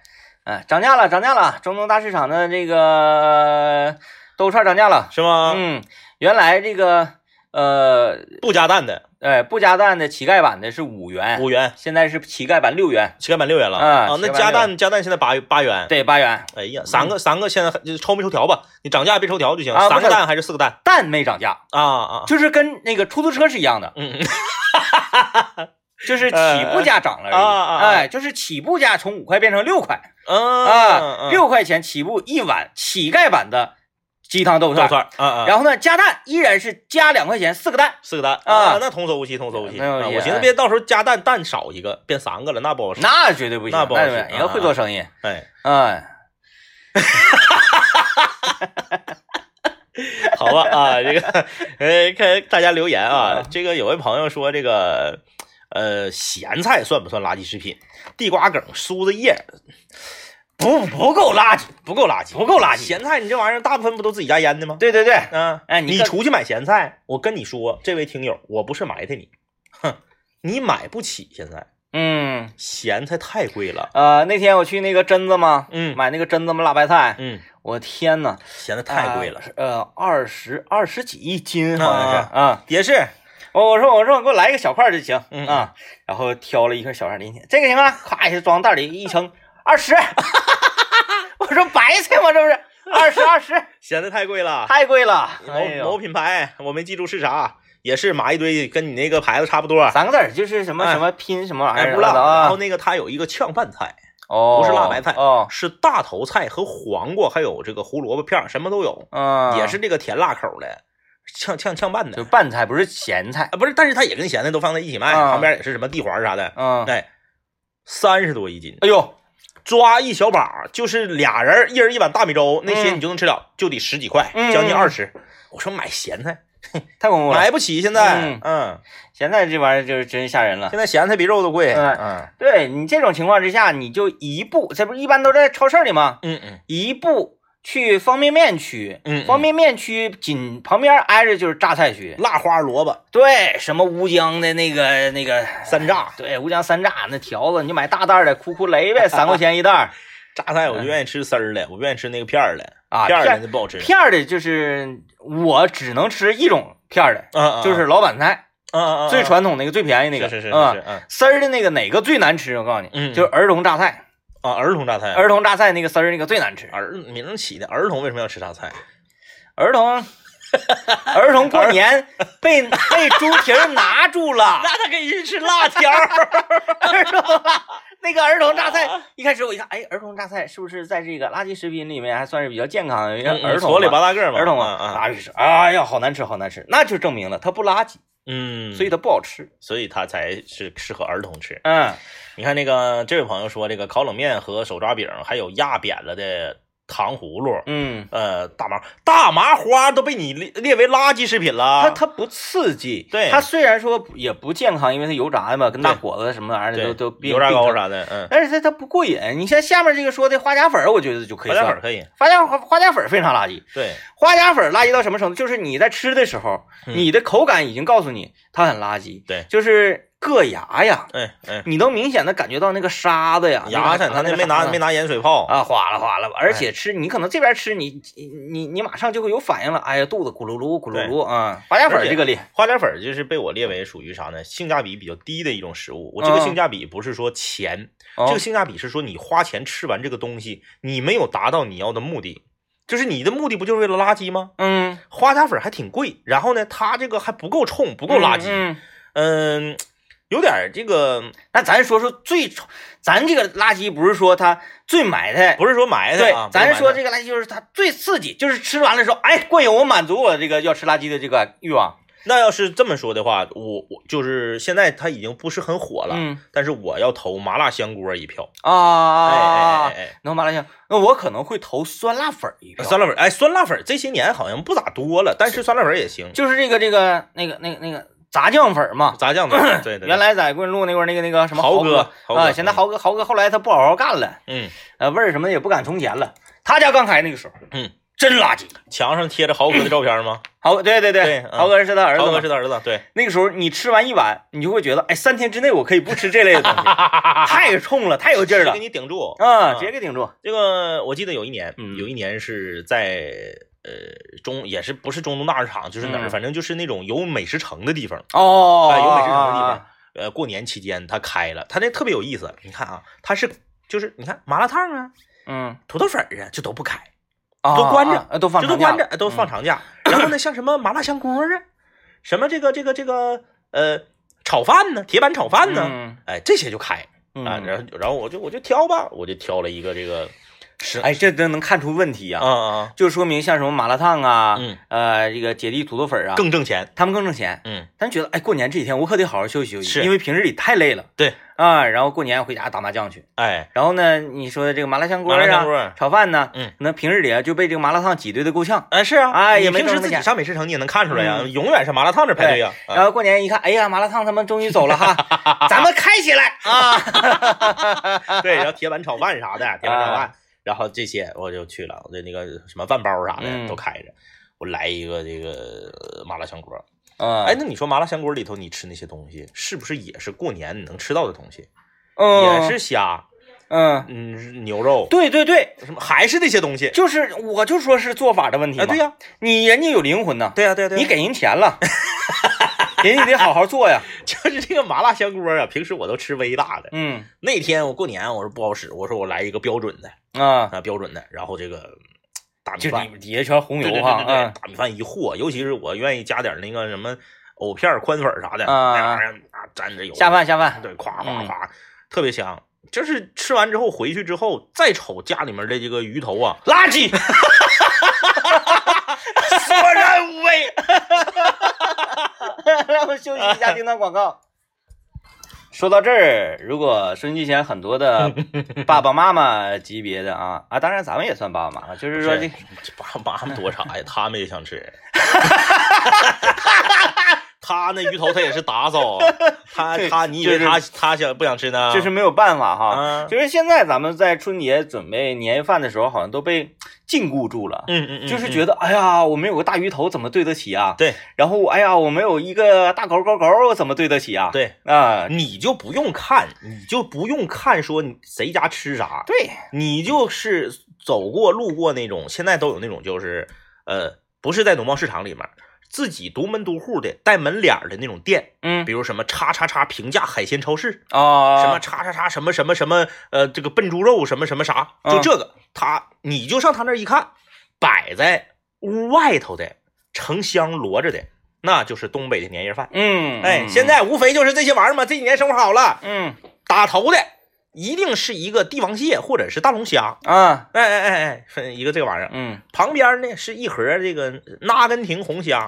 [0.48, 3.98] 嗯，涨价了，涨价了，中东大市场的这个
[4.38, 5.10] 豆腐串涨价了。
[5.12, 5.54] 是吗？
[5.58, 5.84] 嗯，
[6.20, 7.10] 原来这个
[7.52, 14.18] 呃，不加蛋的哎，不加蛋的乞丐版的是五元，五元，现在是乞丐版六元，乞丐版六元了啊啊。
[14.22, 16.46] 那加蛋加蛋现在八八元，对，八元。
[16.56, 18.62] 哎呀，三个三个现在抽没抽条吧？
[18.84, 22.24] 你涨价别抽条就行，啊三个蛋还是四个蛋蛋没涨价，啊啊？
[22.26, 24.18] 就是跟那个出租车是一样的，嗯，
[26.06, 27.96] 就是起步价涨了而已。
[27.96, 33.76] 哎，就是起步价从五块变成六块嗯啊，六块钱起步一碗乞丐版的
[34.30, 34.90] 鸡汤豆腐串。
[34.90, 37.96] 串啊啊，然后呢，加蛋依然是加两块钱四个蛋。
[38.04, 39.80] 四个蛋啊那童叟无欺，童叟无欺。
[39.80, 43.00] 啊我寻思别到时候加蛋蛋少一个，变三个了，那不好使。
[43.02, 46.04] 那绝对不行，那不好使对人家会做生意，哎，哎，
[50.38, 51.46] 好吧啊，这个
[51.80, 55.20] 呃，看大家留言啊，这个有位朋友说这个
[55.78, 57.78] 呃咸菜算不算垃圾食品？
[58.18, 59.36] 地瓜梗、苏子叶
[60.58, 62.80] 不不够垃圾，不够垃圾，不够垃圾。
[62.80, 64.78] 咸菜你这玩意儿大部分不都自己家腌的吗？
[64.80, 69.30] 对对对，嗯，哎你出去买咸菜，我跟你说，这位听友，我不是埋汰你，
[69.70, 69.96] 哼，
[70.42, 82.64] 你买不起现在嗯，咸菜太贵了，呃，那天我去那个榛子嘛，嗯买那个榛子嘛辣白菜，嗯，我天呐，咸菜太贵了，呃，二十二十几一斤好像是啊。
[82.68, 83.08] 也是，
[83.58, 85.74] 我我说我说给我来一个小块就行，嗯啊，
[86.06, 87.90] 然后挑了一块小块儿进去，这个行吗？
[88.06, 89.32] 咵一下装袋里一称
[89.66, 89.96] 二十，
[91.40, 92.32] 我说白菜吗？
[92.32, 92.60] 这不是
[92.94, 99.90] 二十二十，显得太贵了，太贵了，某哎某品牌我没记住是啥，也是码一堆，跟你那个牌子差不多。
[99.90, 102.12] 三个字儿就是什么哎什么拼什么玩意哎，儿不知道。
[102.14, 102.42] 啊？
[102.42, 103.96] 然后那个它有一个炝拌菜，
[104.30, 110.84] 哦，不是辣白菜哦，是大头菜和黄瓜，还有这个胡萝卜片，什么都有，嗯，也是这个甜辣口的，
[111.36, 112.24] 炝炝炝拌的就。
[112.26, 117.08] 拌菜，不是咸菜，啊，不是，但是它也跟咸菜都放在一起卖，啊旁边也是什么地黄啥的，嗯，哎，
[117.86, 119.16] 三十多一斤，哎呦，
[119.64, 125.12] 抓一小把，就是俩人，一人一碗大米粥，那些嗯你就能吃了，就得十几块，嗯将近二十。
[125.52, 126.40] 我说买咸菜
[127.00, 128.80] 太恐怖了，买不起，现在，嗯嗯，
[129.14, 130.70] 咸菜这玩意儿就是真吓人了。
[130.70, 136.20] 现在咸菜比肉都贵，嗯嗯对你这种情况之下，你就一步，这不是一般都在超市里吗？
[136.24, 137.37] 嗯嗯一步
[137.70, 143.04] 去方便面区，方便面区紧旁边挨着就是榨菜区，辣花萝卜。
[143.12, 149.92] 对，什么乌江的那个那个三炸，对，乌江三炸那条子，你买大袋的，库库雷呗， 三块钱一袋
[150.34, 153.06] 榨菜我就愿意吃丝儿的，我不愿意吃那个片儿的，啊。
[153.06, 153.80] 片儿的不好吃。
[153.80, 161.02] 片儿的就是我只能吃一种片儿的，嗯嗯，就是老板菜，嗯嗯嗯最传统那个最便宜那个，是是是嗯是，嗯。
[161.10, 162.58] 丝儿的那个哪个最难吃？
[162.58, 163.14] 我告诉你，嗯。
[163.14, 164.06] 就是儿童榨菜，
[164.54, 166.68] 啊，儿童榨菜，儿童榨菜那个丝儿那个最难吃。
[166.72, 168.72] 儿名儿起的儿童为什么要吃榨菜？
[169.56, 170.06] 儿童
[171.16, 172.08] 儿童过年
[172.40, 176.08] 被被猪蹄儿拿住了， 那他可以去吃辣条儿。
[176.88, 177.22] 儿童
[178.02, 183.18] 那个儿童榨菜，一开始我一看，哎，儿童榨菜是不是在这个垃圾食品里面还算是比较健康的？
[183.18, 187.96] 因为儿童矬里嘛八大个嘛，儿童嘛，啊，啊，是，哎呀，好难吃，好难吃，那就证明了它不垃圾，
[188.28, 189.50] 嗯，所以它不好吃。
[189.60, 191.60] 所以它才是适合儿童吃。
[191.64, 191.92] 嗯，
[192.38, 201.82] 你看那个这位朋友说，这个烤冷面和手抓饼，还有压扁了的糖葫芦，嗯，呃，大麻大麻花都被你列列为垃圾食品了。
[201.84, 209.20] 它它不刺激，对它虽然说也不健康，因为它油炸的嘛，跟大果子什么玩意儿的都都并油炸糕，啥的，嗯，但是它它不过瘾。
[209.36, 211.52] 你像下面这个说的花甲粉儿，我觉得就可以。
[211.52, 215.36] 花甲粉可以，花甲花花甲粉儿非常垃圾，对，花甲粉儿垃圾到什么程度？
[215.36, 224.92] 就是你在吃的时候，嗯你的口感已经告诉你它很垃圾，对就是硌牙呀，哎哎，你能明显的感觉到那个沙子呀，牙碜，他那没拿没拿。
[224.92, 228.02] 盐水泡，啊，哗啦哗啦，而哎且吃你可能这边吃你
[228.52, 234.44] 你你马上就会有反应了，哎呀，肚子咕噜噜咕噜噜啊，花甲粉儿这个厉害，花甲粉就是被我列为属于啥呢？
[234.44, 236.12] 性价比比较低的一种食物。
[236.16, 242.42] 我这个嗯性价比不是说钱，哦这个性价比是说你花钱吃完这个东西，你没有达到你要的目的，
[242.88, 244.52] 就是你的目的不就是为了垃圾吗？
[244.58, 248.78] 嗯，花甲粉还挺贵，然后呢，它这个还不够冲，不够垃圾，嗯，
[249.14, 249.78] 嗯嗯，
[250.30, 252.66] 有点儿这个那咱说说最丑，
[253.02, 261.96] 咱这个垃圾不是说它最埋汰，不是说埋汰对啊，，咱说这这个垃圾就是它最刺激，就是吃完了之后，哎，过瘾，我满足我这个要吃垃圾的这个欲望。
[262.26, 270.20] 那要是这么说的话，我我就是现在它已经不是很火了，嗯但是我要投麻辣香锅一票，啊，哎哎哎哎。
[270.24, 272.84] 那麻辣香，那我可能会投酸辣粉儿一票。
[272.84, 276.34] 酸辣粉，哎，酸辣粉这些年好像不咋多了，但是酸辣粉也行。
[276.34, 279.16] 就是这个这个那个那个那个炸酱粉嘛。
[279.18, 280.08] 炸酱粉， 对对，对。
[280.08, 286.34] 原来在桂林路那块儿那个那个什么豪哥哥豪哥啊，现在豪哥豪哥后来他不好好干了，嗯，呃，味儿什么的也不敢从前了。
[286.64, 288.66] 他家刚开那个时候，嗯，真垃圾。
[288.90, 290.42] 墙上贴着豪哥的照片吗？
[290.60, 291.46] 豪对对对。
[291.50, 291.52] 嗯。
[291.58, 292.26] 豪哥是他儿子嘛。
[292.26, 296.78] 豪哥是他儿子，对，那个时候你吃完一碗，你就会觉得，哎，三天之内我可以不吃这类的东西，
[297.48, 298.74] 太冲了，太有劲儿了。
[298.74, 299.34] 给你顶住。
[299.40, 299.76] 啊！
[299.80, 300.30] 直接给顶住。
[300.44, 301.96] 这个我记得有一年，嗯。
[301.96, 303.32] 有一年是在
[303.88, 309.86] 呃中，也是不是中东大市场，就是哪儿，嗯反正就是那种有美食城的地方，哦，哎，有美食城的地啊方。
[310.16, 312.54] 呃，过年期间他开了，他那特别有意思。
[312.64, 313.48] 你看啊，他是
[313.88, 315.12] 就是你看麻辣烫啊、
[315.46, 316.98] 嗯，土豆粉啊，就都不开，
[317.62, 319.80] 啊都关着都放这都关着，都放嗯长假。
[320.06, 321.46] 然后呢，像什么麻辣香锅啊，
[322.24, 324.00] 什么这个这个这个呃
[324.44, 327.62] 炒饭呢，铁板炒饭呢，嗯哎，这些就开嗯啊。
[327.64, 330.28] 然后然后我就我就挑吧，我就挑了一个这个
[330.80, 336.88] 是哎，这都能看出问题呀、啊啊就说明像什么麻辣烫啊，嗯，呃，这个姐弟土豆粉啊，更挣钱。
[336.96, 337.60] 他们更挣钱。
[337.66, 341.06] 嗯，咱觉得，哎，过年这几天我可得好好休息休息，是因为平日里太累了。
[341.16, 343.26] 对啊，然后过年回家打麻将去。
[343.36, 348.86] 哎，然后呢，你说的这个麻辣香锅麻辣香啊，锅，炒饭呢，嗯，那平日里啊就被这个麻辣烫挤兑的够呛。
[348.92, 352.72] 哎是啊，哎也没平时自己上美食城你也能看出来呀，嗯永远是麻辣烫这排队呀。
[352.88, 355.16] 啊然后过年一看，哎呀，麻辣烫他们终于走了哈，
[355.68, 358.30] 咱们开起来啊！
[358.44, 360.32] 对，然后铁板炒饭啥的，铁板炒饭啊，
[360.68, 364.14] 然后这些我就去了，我的那个什么饭包啥的嗯都开着，
[364.58, 366.76] 我来一个这个呃麻辣香锅。
[367.20, 371.70] 嗯，哎，那你说麻辣香锅里头你吃那些东西，是不是也是过年你能吃到的东西？
[372.18, 373.24] 嗯，也是虾，
[373.70, 376.92] 嗯，嗯，牛肉，对对对，什么还是那些东西？
[376.94, 378.84] 就是我就说是做法的问题嘛。
[378.84, 381.80] 啊，对呀，你人家有灵魂呐，对呀，对呀，对呀，你给人钱了，
[383.04, 384.00] 人家得好好做呀。
[384.26, 386.90] 就是这个麻辣香锅啊，平时我都吃微辣的。
[386.92, 387.24] 嗯。
[387.40, 390.10] 那天我过年，我说不好使，我说我来一个标准的。
[390.42, 391.90] 啊，啊，标准的，然后这个
[392.64, 394.54] 大米就饭，你底下全红油哈，对对对，嗯。
[394.62, 397.16] 大米饭一和，尤其是我愿意加点那个什么
[397.56, 398.94] 藕片、宽粉啥的，啊。
[398.96, 400.80] 那玩意儿啊沾着油，下饭下饭。
[400.82, 401.48] 对，夸夸嗯。
[401.48, 401.70] 夸，
[402.10, 402.62] 特别香。
[402.90, 407.12] 就是吃完之后回去之后，再瞅家里面的这个鱼头啊，垃圾，
[409.08, 410.74] 索然无味。
[412.88, 414.42] 让我们休息一下，听段广告。
[415.72, 418.34] 说到这儿，如果收音机前很多的
[418.88, 422.50] 爸爸妈妈级别的啊啊，当然咱们也算爸爸妈妈，就是说这
[422.98, 424.04] 爸爸妈妈多啥呀？
[424.06, 424.92] 他们也想吃。
[427.68, 429.20] 他那鱼头他也是打扫，
[429.76, 431.92] 他他你以为就是他他想不想吃呢？
[431.94, 432.96] 这是没有办法哈。
[432.96, 437.84] 啊，就是现在咱们在春节准备年夜饭的时候，好像都被禁锢住了。
[437.90, 440.96] 嗯嗯嗯，就是觉得，哎呀，我没有个大鱼头，怎么对得起啊？
[440.98, 444.50] 对然后，哎呀，我没有一个大狗狗狗，我怎么对得起啊？
[444.54, 450.72] 对，啊，你就不用看，你就不用看说谁家吃啥，对，你就是
[451.06, 453.46] 走过路过那种，现在都有那种就是
[453.86, 455.46] 呃，不是在农贸市场里面。
[455.90, 467.30] 自己独门独户的带门脸儿的那种店，嗯比如什么叉叉叉平价海鲜超市，啊，什么叉叉叉什么什么什么呃，这个笨猪肉什么什么啥，就嗯这个，他你就上他那一看，
[467.80, 468.50] 摆在
[468.82, 469.78] 屋外头的
[470.14, 471.24] 成箱摞着的，
[471.62, 472.90] 那就是东北的年夜饭。
[472.92, 475.06] 嗯，哎，嗯现在无非就是这些玩意儿嘛。
[475.06, 477.18] 这几年生活好了，嗯打头的
[477.78, 480.18] 一定是一个帝王蟹或者是大龙虾。
[480.24, 482.30] 啊哎哎哎哎，分一个这个玩意儿。
[482.34, 485.64] 嗯，旁边呢是一盒这个阿根廷红虾，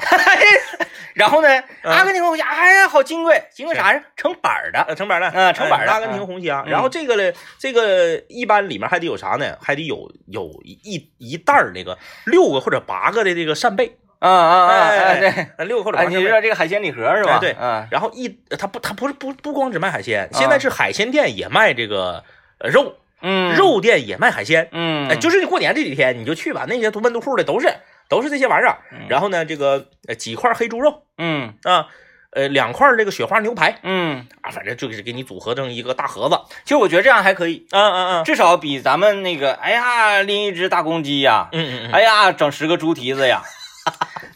[1.13, 1.47] 然后呢，
[1.83, 4.03] 嗯阿根廷红虾，哎呀，好金贵，金贵啥呀？
[4.15, 6.63] 成板儿的，呃，成板的，嗯成板的哎阿根廷红虾。
[6.65, 9.55] 嗯然后这个呢，这个一般里面还得有啥呢？
[9.61, 11.95] 还得有有一一袋儿那个
[12.25, 16.05] 六个或者八个的这个扇贝，啊啊啊对，呃六个或者哎。
[16.05, 17.35] 你知道这个海鲜礼盒是吧？
[17.35, 22.23] 哎对嗯，然后一它不它不是不不光只卖海鲜，现在是海鲜店也卖这个
[22.59, 24.67] 呃肉，嗯，肉店也卖海鲜。
[24.71, 27.73] 嗯，哎，就是你过年这几天你就去吧，那些独门独户的都是
[28.09, 28.77] 都是这些玩意儿。
[28.91, 31.87] 嗯然后呢，这个呃几块黑猪肉嗯啊，
[32.31, 36.37] 呃两块这个雪花牛排嗯，啊，反正就是给你组合成一个大盒子。
[36.63, 43.41] 其实我觉得这样还可以，嗯嗯嗯至少比咱们那个，哎呀，拎一只大公鸡呀，嗯嗯嗯，哎呀，整十个猪蹄子呀，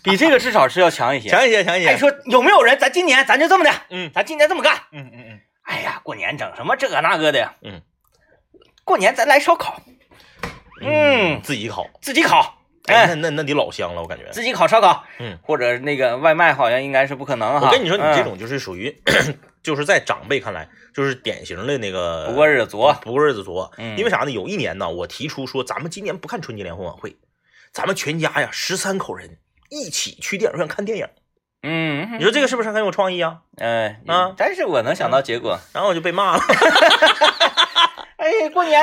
[0.03, 1.29] 比这个至少是要强一些。
[1.29, 1.97] 强一些强一哎，些。
[1.97, 2.77] 说有没有人？
[2.77, 4.75] 咱今年咱就这么的，嗯咱今年这么干。
[4.91, 7.53] 嗯嗯嗯，哎呀，过年整什么这个那个的呀？
[7.63, 7.81] 嗯，
[8.83, 9.81] 过年咱来烧烤，
[10.81, 14.29] 嗯，自己烤，自己烤，哎，那哎，那那得老香了，我感觉。
[14.31, 17.67] 自己烤烧烤，嗯，或者那个外卖好像应该是不可能哈。
[17.67, 18.93] 我跟你说，你这嗯种就是属于，
[19.63, 23.71] 就是在长辈看来，就是典型的那个不过日子作，不过日子作。
[23.77, 24.31] 嗯因为啥呢？
[24.31, 27.15] 有一年呢，我提出说，咱们今年不看春节联欢晚会，
[27.71, 29.37] 咱们全家呀十三口人
[29.73, 31.07] 一起去电影院看电影。
[31.63, 33.37] 嗯，你说这个是不是很有创意啊？
[33.57, 35.57] 哎啊但是我能想到结果。
[35.73, 36.43] 然后我就被骂了。
[38.17, 38.81] 哎，过年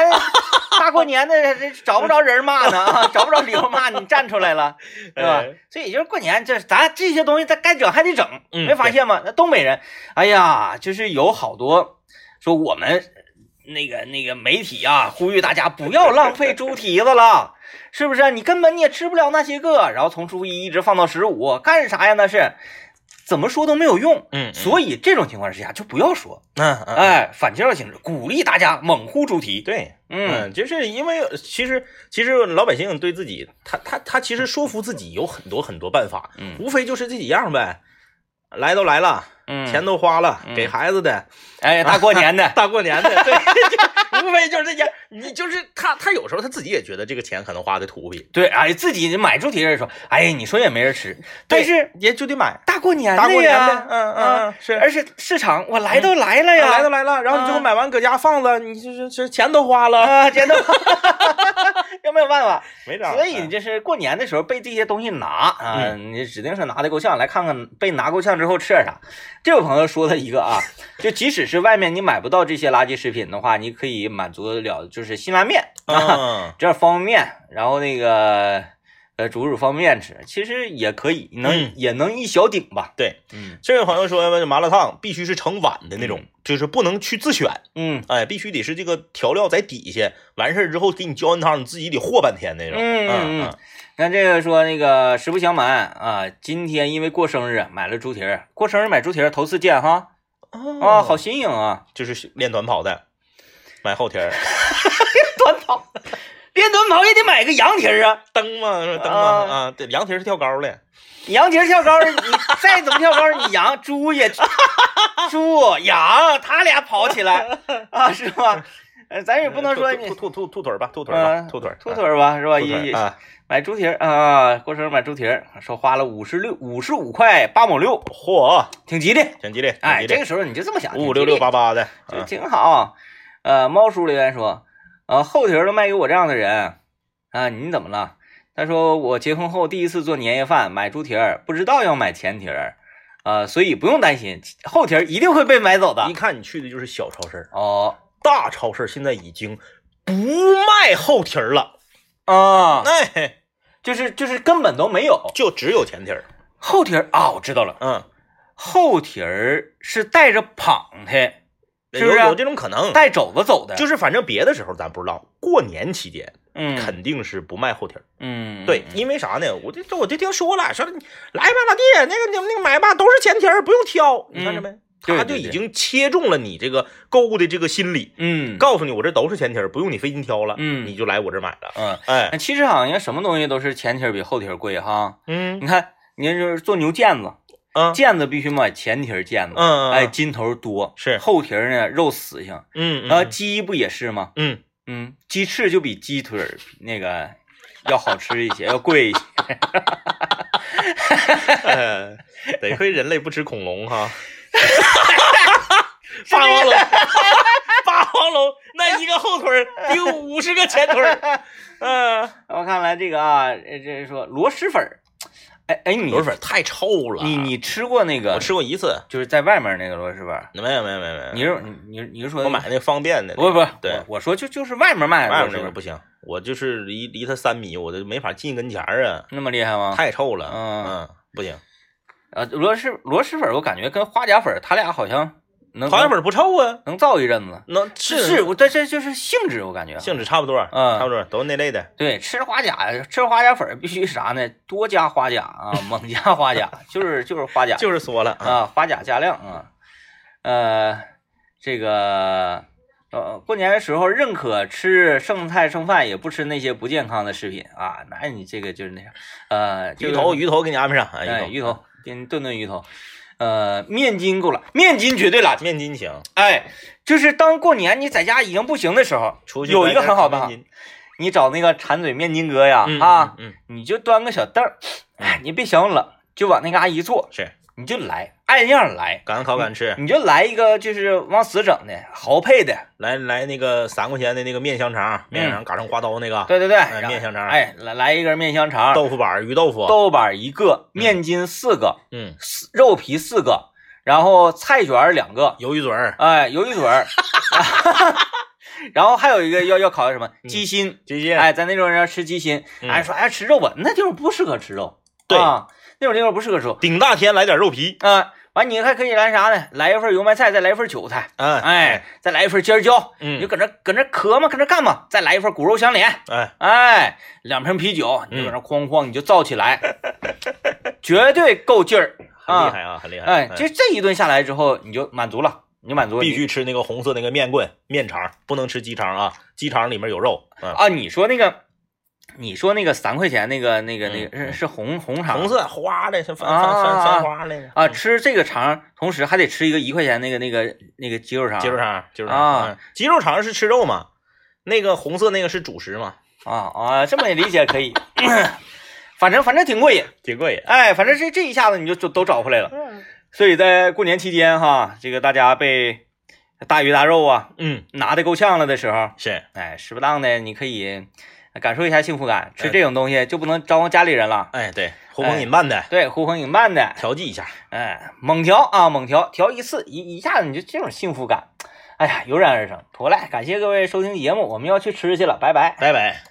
[0.78, 4.76] 大过年的，这找不着人骂呢啊，找不着理由骂你站出来了，
[5.14, 5.54] 对吧哎？
[5.70, 9.22] 所以就是过年，这咱这些东西，咱该整还得整，嗯没发现吗？
[9.24, 9.80] 那东北人，
[10.14, 12.00] 哎呀，就是有好多
[12.40, 13.04] 说我们
[13.66, 17.54] 那个那个媒体啊，呼吁大家不要浪费猪蹄子了，
[17.92, 18.30] 是不是？
[18.30, 22.14] 你根本你也吃不了那些个，然后从初一一直放到十五，干啥呀？
[22.14, 22.52] 那是
[23.26, 24.26] 怎么说都没有用。
[24.32, 29.60] 嗯，所以这种情况之下就不要说，嗯嗯，哎，反介绍形式，鼓励大家猛呼猪蹄。
[29.60, 37.80] 对，嗯嗯，就是因为其实其实老百姓对自己，他他他其实说服自己有很多很多办法，嗯无非就是这几样呗。
[38.56, 41.24] 来都来了，嗯，钱都花了，嗯给孩子的，
[41.60, 43.32] 哎，大过年的， 大过年的，对，
[43.70, 43.78] 就
[44.26, 44.92] 无非就是这些。
[45.08, 51.16] 你就是他，他有时候他自己也觉得这个钱可能花的土逼，对，哎，自己买猪蹄儿的时候，哎，你说也没人吃，
[51.48, 52.56] 但是也就得买。
[52.64, 54.78] 大过年大过年呀的，嗯嗯嗯，是。
[54.78, 60.54] 而且市场我来都来了呀，来都来了，然后你最后啊买完搁家放着，你这这这钱都花了，啊，真的，
[62.04, 62.62] 有没有办法？
[62.86, 63.12] 没招。
[63.14, 65.26] 所以就是过年的时候被这些东西拿
[65.58, 67.18] 啊，你指定是拿的够呛。
[67.18, 68.94] 来看看被拿够呛之后吃点啥。
[69.42, 70.60] 这位朋友说的一个啊，
[70.98, 78.62] 就即使是外面你买不到这些垃圾食品的话，你可以满足得了，就是辛拉面 啊，嗯，这方便面，然后那个
[79.16, 81.72] 呃煮煮方便面吃，其实也可以，能、嗯。
[81.76, 82.92] 也能一小顶吧。
[82.96, 83.16] 对。
[83.32, 83.58] 嗯。
[83.62, 88.02] 这位朋友说，麻辣烫必须是盛碗的那种，就是不能去自选，嗯。
[88.08, 92.78] 哎，必须得是这个调料在底下，完事儿之后给你浇完汤，你自己得和半天那种。
[92.78, 93.54] 嗯嗯嗯，
[93.96, 100.08] 看这个说那个实不相瞒啊，今天因为过生日买了猪蹄儿，过生日买猪蹄儿头次见哈。
[100.52, 101.86] 嗯啊，好新颖啊！
[101.94, 103.04] 就是练短跑的，
[103.82, 104.30] 买后蹄儿，
[105.38, 105.84] 短跑，
[106.54, 110.80] 练短跑也得买个羊蹄儿啊，蹬嘛，是蹬嘛啊啊，对，羊蹄儿是跳高的，
[111.26, 112.16] 羊蹄儿跳高儿，你
[112.60, 114.30] 再怎么跳高儿，你羊猪也
[115.30, 117.58] 猪羊，他俩跑起来
[117.90, 118.64] 啊，是吧？
[119.08, 122.60] 呃，咱也不能说你兔兔兔兔腿儿吧，兔腿儿吧，嗯兔腿儿，兔腿儿吧，是吧？
[122.60, 123.12] 也也
[123.48, 129.24] 买猪蹄儿啊，过生日买猪蹄儿，说花了五十六五十五块八毛六，嚯，挺吉利。
[129.42, 132.94] 挺吉利，哎，这个时候你就这么想，五五六六八八的，啊就挺好。
[133.42, 134.66] 呃，猫叔留言说，
[135.06, 136.80] 呃，后蹄儿都卖给我这样的人
[137.30, 138.16] 啊，你怎么了？
[138.54, 142.76] 他说我结婚后第一次做年夜饭，买猪蹄儿，不知道要买前蹄儿，
[143.24, 146.12] 呃，所以不用担心，后蹄儿一定会被买走的一。
[146.12, 149.58] 看你去的就是小超市儿，哦，大超市儿现在已经
[150.04, 151.78] 不卖后蹄儿了，
[152.26, 153.36] 啊，哎，
[153.82, 156.24] 就是就是根本都没有就只有前蹄儿，
[156.58, 158.04] 后蹄儿啊，我知道了，嗯，
[158.54, 161.32] 后蹄儿是带着膀的，
[161.92, 162.92] 是不是有有这种可能？
[162.92, 168.02] 带肘子走的，就是反正别的时候咱不知道，过年期间嗯肯定是不卖后蹄儿。
[168.20, 169.46] 嗯，对，因为啥呢？
[169.62, 170.92] 我这这我就听说了，说你
[171.32, 174.28] 来吧，老弟，那个你们那个买吧，都是前蹄儿，不用挑。
[174.32, 174.68] 你看着没？
[174.68, 181.72] 嗯他就已经切中了你这个购物的这个心理，嗯告诉你我这都是前蹄儿，不用你费劲挑了，嗯你就来我这买了。
[181.74, 185.16] 嗯，哎，其实好像什么东西都是前蹄儿比后蹄儿贵哈。
[185.26, 187.32] 嗯你看，你就是做牛腱子，
[187.74, 192.60] 嗯腱子必须买前蹄儿腱子，嗯，哎，筋头多，是后蹄呢肉死性。
[192.74, 194.32] 嗯啊，鸡不也是吗？
[194.36, 197.30] 嗯嗯，鸡翅就比鸡腿儿那个
[197.88, 199.20] 要好吃一些， 要贵一些。
[201.64, 202.16] 呃
[202.60, 204.10] 得亏人类不吃恐龙哈。
[206.30, 206.72] 霸王龙，
[207.86, 211.40] 霸王龙那一个后腿儿顶五十个前腿儿。
[211.78, 214.99] 嗯，我看来这个啊，呃这是说螺蛳粉儿，
[215.70, 217.22] 哎哎，你螺蛳粉太臭了。
[217.22, 218.34] 你你吃过那个？
[218.34, 220.26] 我吃过一次，就是在外面那个螺蛳粉。
[220.54, 221.32] 没有没有没有没有。
[221.32, 223.34] 你是你你是说我买那个方便的？
[223.36, 225.96] 不不，对我我说就就是外面卖的外螺蛳粉儿，面那个不行，
[226.26, 229.94] 我就是离离它三米，我都没法近跟前儿啊，那么厉害吗？
[229.96, 230.50] 太臭了。
[230.52, 231.54] 嗯嗯，不行。
[232.32, 235.39] 呃，螺蛳螺蛳粉，我感觉跟花甲粉儿，它俩好像
[235.74, 237.62] 能花甲粉儿不臭啊，能造一阵子。
[237.68, 241.82] 能是，我但这就是性质，我感觉性质差不多，嗯差不多都是那类的。
[241.96, 242.76] 对，吃花甲
[243.08, 244.48] 吃花甲粉儿必须啥呢？
[244.66, 249.66] 多加花甲啊，猛加花甲， 就是就是花甲，就是缩了啊，啊，花甲加量啊。
[250.42, 250.98] 呃，
[251.60, 252.64] 这个
[253.12, 257.98] 呃，过年的时候认可吃剩菜剩饭，也不吃那些不健康的食品啊。
[258.10, 259.10] 那你这个就是那啥，
[259.48, 262.84] 呃，鱼头鱼头给你安排上，哎，哎，鱼头，给你炖炖鱼头。
[263.40, 265.56] 呃，面筋够了，面筋绝对了。
[265.62, 266.66] 面筋行，哎，
[267.06, 270.50] 就是当过年你在家已经不行的时候，出去有一个很好办法
[271.18, 274.76] 你找那个馋嘴面筋哥呀，嗯啊，嗯，嗯你就端个小凳儿，
[275.16, 277.50] 哎，你别想冷，就往那嘎一坐，是
[277.80, 286.68] 你就来，按样来，敢烤敢吃，你就来一个就是往死整的，豪配的，来来那个三块钱的那个面香肠，面香肠嘎成花刀那个，嗯对对。
[286.68, 287.48] 对，面香肠。
[287.48, 293.70] 哎，来来一根面香肠，豆腐板儿鱼豆腐，豆腐板一个，面筋四个，嗯，四肉皮四个，
[294.04, 297.06] 然后菜卷两个，鱿鱼嘴儿，哎，鱿鱼嘴儿，
[298.94, 300.28] 然后还有一个要要烤的什么？
[300.44, 300.48] 嗯。
[300.48, 302.90] 鸡心，鸡心，哎，在那种人吃鸡心，嗯。
[302.90, 305.38] 哎说哎吃肉吧，那地方不适合吃肉，对。
[305.38, 305.66] 啊，
[306.00, 309.66] 那种地方不适合吃肉，顶大天来点肉皮，啊，完你还可以来啥呢？
[309.72, 315.06] 来一份油麦菜，再来一份韭菜，嗯哎，，再来一份尖椒，嗯你就嗯，搁那搁那磕嘛，搁那干嘛？
[315.10, 319.78] 再来一份骨肉相连，哎，哎，两瓶啤酒，你就嗯搁那哐哐你就造起来，
[321.02, 322.64] 绝对够劲儿啊！
[322.64, 326.22] 很厉害啊，很厉害，哎，就这一顿下来之后，你就满足了，你满足了。
[326.22, 330.88] 必须吃那个红色那个面棍面肠，不能吃鸡肠啊，鸡肠里面有肉，嗯，啊！
[330.88, 331.54] 你说那个，
[332.36, 344.06] 你说那个三块钱那个那个那个嗯是是红红肠，红色花的，是翻啊翻翻翻花那个啊，吃这个肠，同时还得吃一个一块钱那个那个那个鸡肉肠，鸡肉肠，鸡肉肠鸡肉肠是吃肉嘛？
[344.64, 346.16] 那个红色那个是主食嘛？
[346.44, 347.92] 啊啊，这么理解可以，
[349.18, 350.58] 反正反正挺过瘾，挺过瘾。
[350.64, 352.70] 哎，反正这这一下子你就就都找回来了。
[353.32, 356.06] 所以在过年期间哈，这个大家被
[356.66, 361.06] 大鱼大肉啊嗯，拿的够呛了的时候，是哎，适不当的你可以
[361.60, 362.52] 感受一下幸福感。
[362.56, 367.46] 吃这种东西就不能招呼家里人了，哎，对，呼朋引伴的，对，呼朋引伴的，调剂一下。
[367.70, 371.48] 哎，猛调啊，猛调，调一次一一下子你就这种幸福感，
[371.96, 372.78] 哎呀，油然而生。
[372.92, 375.74] 妥了，感谢各位收听节目，我们要去吃去了，拜拜。
[375.78, 376.29] 拜拜。